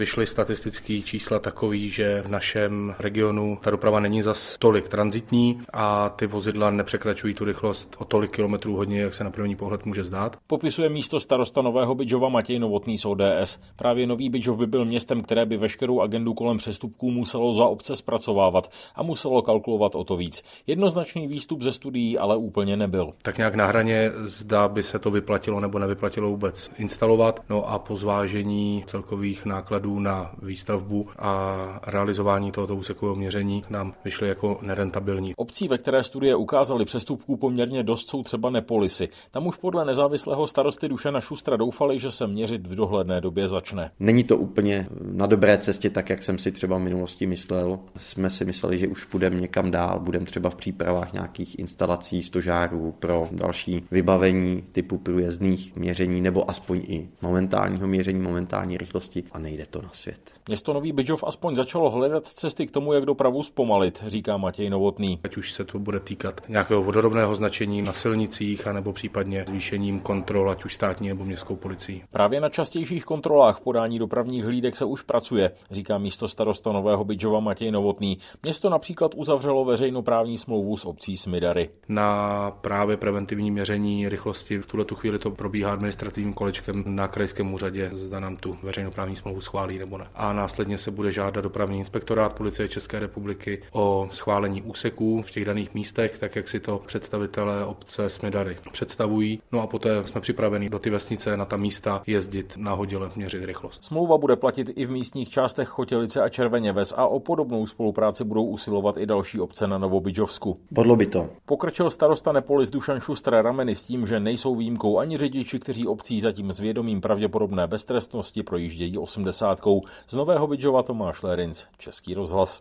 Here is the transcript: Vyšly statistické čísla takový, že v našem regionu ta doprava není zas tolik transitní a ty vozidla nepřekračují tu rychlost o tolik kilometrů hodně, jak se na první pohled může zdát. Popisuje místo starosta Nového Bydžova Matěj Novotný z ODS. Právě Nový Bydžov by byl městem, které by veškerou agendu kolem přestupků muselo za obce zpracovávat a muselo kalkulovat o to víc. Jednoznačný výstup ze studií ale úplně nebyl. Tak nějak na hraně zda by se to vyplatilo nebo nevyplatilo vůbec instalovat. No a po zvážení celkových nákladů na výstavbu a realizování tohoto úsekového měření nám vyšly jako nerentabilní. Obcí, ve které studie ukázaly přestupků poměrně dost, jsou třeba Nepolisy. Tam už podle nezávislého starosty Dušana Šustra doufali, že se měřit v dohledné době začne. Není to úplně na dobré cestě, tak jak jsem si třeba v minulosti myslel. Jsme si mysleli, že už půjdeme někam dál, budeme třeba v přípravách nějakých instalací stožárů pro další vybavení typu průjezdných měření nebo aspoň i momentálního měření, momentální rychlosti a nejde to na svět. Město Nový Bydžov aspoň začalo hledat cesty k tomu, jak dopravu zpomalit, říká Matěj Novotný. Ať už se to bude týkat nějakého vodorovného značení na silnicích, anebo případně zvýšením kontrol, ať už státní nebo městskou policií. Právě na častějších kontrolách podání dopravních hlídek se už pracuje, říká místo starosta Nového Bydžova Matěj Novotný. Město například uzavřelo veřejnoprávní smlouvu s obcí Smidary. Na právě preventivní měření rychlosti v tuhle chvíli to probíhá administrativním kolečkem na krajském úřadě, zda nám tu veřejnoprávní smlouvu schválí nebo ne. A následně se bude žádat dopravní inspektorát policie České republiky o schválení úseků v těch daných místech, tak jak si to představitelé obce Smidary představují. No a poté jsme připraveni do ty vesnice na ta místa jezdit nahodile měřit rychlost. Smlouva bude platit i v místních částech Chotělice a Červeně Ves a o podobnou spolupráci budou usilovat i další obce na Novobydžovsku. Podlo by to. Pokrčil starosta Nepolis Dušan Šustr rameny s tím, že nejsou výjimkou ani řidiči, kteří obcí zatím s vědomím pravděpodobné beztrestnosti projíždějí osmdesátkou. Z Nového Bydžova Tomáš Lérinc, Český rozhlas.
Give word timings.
Vyšly 0.00 0.26
statistické 0.26 1.00
čísla 1.02 1.38
takový, 1.38 1.90
že 1.90 2.22
v 2.22 2.28
našem 2.28 2.94
regionu 2.98 3.58
ta 3.60 3.70
doprava 3.70 4.00
není 4.00 4.22
zas 4.22 4.58
tolik 4.58 4.88
transitní 4.88 5.60
a 5.72 6.08
ty 6.08 6.26
vozidla 6.26 6.70
nepřekračují 6.70 7.34
tu 7.34 7.44
rychlost 7.44 7.96
o 7.98 8.04
tolik 8.04 8.30
kilometrů 8.30 8.76
hodně, 8.76 9.00
jak 9.00 9.14
se 9.14 9.24
na 9.24 9.30
první 9.30 9.56
pohled 9.56 9.86
může 9.86 10.04
zdát. 10.04 10.36
Popisuje 10.46 10.88
místo 10.88 11.20
starosta 11.20 11.62
Nového 11.62 11.94
Bydžova 11.94 12.28
Matěj 12.28 12.58
Novotný 12.58 12.98
z 12.98 13.04
ODS. 13.04 13.58
Právě 13.76 14.06
Nový 14.06 14.30
Bydžov 14.30 14.58
by 14.58 14.66
byl 14.66 14.84
městem, 14.84 15.20
které 15.20 15.46
by 15.46 15.56
veškerou 15.56 16.00
agendu 16.00 16.34
kolem 16.34 16.56
přestupků 16.56 17.10
muselo 17.10 17.54
za 17.54 17.64
obce 17.64 17.96
zpracovávat 17.96 18.72
a 18.94 19.02
muselo 19.02 19.42
kalkulovat 19.42 19.94
o 19.94 20.04
to 20.04 20.16
víc. 20.16 20.42
Jednoznačný 20.66 21.28
výstup 21.28 21.62
ze 21.62 21.72
studií 21.72 22.18
ale 22.18 22.36
úplně 22.36 22.76
nebyl. 22.76 23.12
Tak 23.22 23.38
nějak 23.38 23.54
na 23.54 23.66
hraně 23.66 24.10
zda 24.14 24.68
by 24.68 24.82
se 24.82 24.98
to 24.98 25.10
vyplatilo 25.10 25.60
nebo 25.60 25.78
nevyplatilo 25.78 26.30
vůbec 26.30 26.70
instalovat. 26.78 27.40
No 27.50 27.68
a 27.68 27.78
po 27.78 27.96
zvážení 27.96 28.84
celkových 28.86 29.44
nákladů 29.44 29.89
na 29.98 30.30
výstavbu 30.42 31.08
a 31.18 31.80
realizování 31.86 32.52
tohoto 32.52 32.76
úsekového 32.76 33.16
měření 33.16 33.62
nám 33.70 33.94
vyšly 34.04 34.28
jako 34.28 34.58
nerentabilní. 34.62 35.32
Obcí, 35.36 35.68
ve 35.68 35.78
které 35.78 36.02
studie 36.02 36.36
ukázaly 36.36 36.84
přestupků 36.84 37.36
poměrně 37.36 37.82
dost, 37.82 38.08
jsou 38.08 38.22
třeba 38.22 38.50
Nepolisy. 38.50 39.08
Tam 39.30 39.46
už 39.46 39.56
podle 39.56 39.84
nezávislého 39.84 40.46
starosty 40.46 40.88
Dušana 40.88 41.20
Šustra 41.20 41.56
doufali, 41.56 42.00
že 42.00 42.10
se 42.10 42.26
měřit 42.26 42.66
v 42.66 42.74
dohledné 42.74 43.20
době 43.20 43.48
začne. 43.48 43.90
Není 44.00 44.24
to 44.24 44.36
úplně 44.36 44.86
na 45.12 45.26
dobré 45.26 45.58
cestě, 45.58 45.90
tak 45.90 46.10
jak 46.10 46.22
jsem 46.22 46.38
si 46.38 46.52
třeba 46.52 46.76
v 46.76 46.80
minulosti 46.80 47.26
myslel. 47.26 47.78
Jsme 47.96 48.30
si 48.30 48.44
mysleli, 48.44 48.78
že 48.78 48.88
už 48.88 49.04
půjdeme 49.04 49.40
někam 49.40 49.70
dál, 49.70 50.00
budeme 50.00 50.26
třeba 50.26 50.50
v 50.50 50.54
přípravách 50.54 51.12
nějakých 51.12 51.58
instalací 51.58 52.22
stožárů 52.22 52.94
pro 52.98 53.28
další 53.32 53.82
vybavení 53.90 54.64
typu 54.72 54.98
průjezdných 54.98 55.76
měření 55.76 56.20
nebo 56.20 56.50
aspoň 56.50 56.82
i 56.88 57.08
momentálního 57.22 57.86
měření, 57.86 58.20
momentální 58.20 58.76
rychlosti 58.76 59.24
a 59.32 59.38
nejde 59.38 59.66
to 59.66 59.79
na 59.82 59.90
svět. 59.92 60.32
Město 60.48 60.72
Nový 60.72 60.92
Bydžov 60.92 61.24
aspoň 61.26 61.56
začalo 61.56 61.90
hledat 61.90 62.26
cesty 62.26 62.66
k 62.66 62.70
tomu, 62.70 62.92
jak 62.92 63.04
dopravu 63.04 63.42
zpomalit, 63.42 64.02
říká 64.06 64.36
Matěj 64.36 64.70
Novotný. 64.70 65.20
Ať 65.24 65.36
už 65.36 65.52
se 65.52 65.64
to 65.64 65.78
bude 65.78 66.00
týkat 66.00 66.40
nějakého 66.48 66.82
vodorovného 66.82 67.34
značení 67.34 67.82
na 67.82 67.92
silnicích, 67.92 68.66
anebo 68.66 68.92
případně 68.92 69.44
zvýšením 69.48 70.00
kontrol, 70.00 70.50
ať 70.50 70.64
už 70.64 70.74
státní 70.74 71.08
nebo 71.08 71.24
městskou 71.24 71.56
policií. 71.56 72.02
Právě 72.10 72.40
na 72.40 72.48
častějších 72.48 73.04
kontrolách 73.04 73.60
podání 73.60 73.98
dopravních 73.98 74.44
hlídek 74.44 74.76
se 74.76 74.84
už 74.84 75.02
pracuje, 75.02 75.52
říká 75.70 75.98
místo 75.98 76.28
starosta 76.28 76.72
Nového 76.72 77.04
Bydžova 77.04 77.40
Matěj 77.40 77.70
Novotný. 77.70 78.18
Město 78.42 78.70
například 78.70 79.12
uzavřelo 79.14 79.64
veřejnoprávní 79.64 80.38
smlouvu 80.38 80.76
s 80.76 80.84
obcí 80.84 81.16
Smidary. 81.16 81.70
Na 81.88 82.50
právě 82.50 82.96
preventivní 82.96 83.50
měření 83.50 84.08
rychlosti 84.08 84.58
v 84.58 84.66
tuhle 84.66 84.86
chvíli 84.94 85.18
to 85.18 85.30
probíhá 85.30 85.72
administrativním 85.72 86.34
kolečkem 86.34 86.84
na 86.86 87.08
krajském 87.08 87.54
úřadě, 87.54 87.90
zda 87.92 88.20
nám 88.20 88.36
tu 88.36 88.58
veřejnoprávní 88.62 89.16
smlouvu 89.16 89.40
schválí 89.40 89.59
nebo 89.66 89.98
ne. 89.98 90.06
A 90.14 90.32
následně 90.32 90.78
se 90.78 90.90
bude 90.90 91.12
žádat 91.12 91.40
dopravní 91.40 91.78
inspektorát 91.78 92.32
policie 92.32 92.68
České 92.68 92.98
republiky 92.98 93.62
o 93.72 94.08
schválení 94.10 94.62
úseků 94.62 95.22
v 95.22 95.30
těch 95.30 95.44
daných 95.44 95.74
místech, 95.74 96.18
tak 96.18 96.36
jak 96.36 96.48
si 96.48 96.60
to 96.60 96.82
představitelé 96.86 97.64
obce 97.64 98.10
Smidary 98.10 98.56
představují. 98.72 99.42
No 99.52 99.60
a 99.60 99.66
poté 99.66 100.06
jsme 100.06 100.20
připraveni 100.20 100.68
do 100.68 100.78
ty 100.78 100.90
vesnice 100.90 101.36
na 101.36 101.44
ta 101.44 101.56
místa 101.56 102.02
jezdit 102.06 102.52
nahodile 102.56 103.10
měřit 103.16 103.44
rychlost. 103.44 103.84
Smlouva 103.84 104.18
bude 104.18 104.36
platit 104.36 104.70
i 104.76 104.86
v 104.86 104.90
místních 104.90 105.28
částech 105.30 105.68
Chotělice 105.68 106.22
a 106.22 106.28
Červeně 106.28 106.72
Ves 106.72 106.94
a 106.96 107.06
o 107.06 107.20
podobnou 107.20 107.66
spolupráci 107.66 108.24
budou 108.24 108.44
usilovat 108.44 108.96
i 108.98 109.06
další 109.06 109.40
obce 109.40 109.66
na 109.66 109.78
Novobydžovsku. 109.78 110.60
Podlo 110.74 110.96
by 110.96 111.06
to. 111.06 111.28
Pokrčil 111.44 111.90
starosta 111.90 112.32
Nepolis 112.32 112.70
Dušan 112.70 113.00
Šustr 113.00 113.34
rameny 113.34 113.74
s 113.74 113.84
tím, 113.84 114.06
že 114.06 114.20
nejsou 114.20 114.54
výjimkou 114.54 114.98
ani 114.98 115.16
řidiči, 115.16 115.58
kteří 115.58 115.86
obcí 115.86 116.20
zatím 116.20 116.52
s 116.52 116.60
vědomím 116.60 117.00
pravděpodobné 117.00 117.66
beztrestnosti 117.66 118.42
projíždějí 118.42 118.98
osmdesátkou. 119.50 119.82
Z 120.08 120.14
Nového 120.14 120.46
Bydžova 120.46 120.82
Tomáš 120.82 121.22
Lérinc, 121.22 121.64
Český 121.78 122.14
rozhlas. 122.14 122.58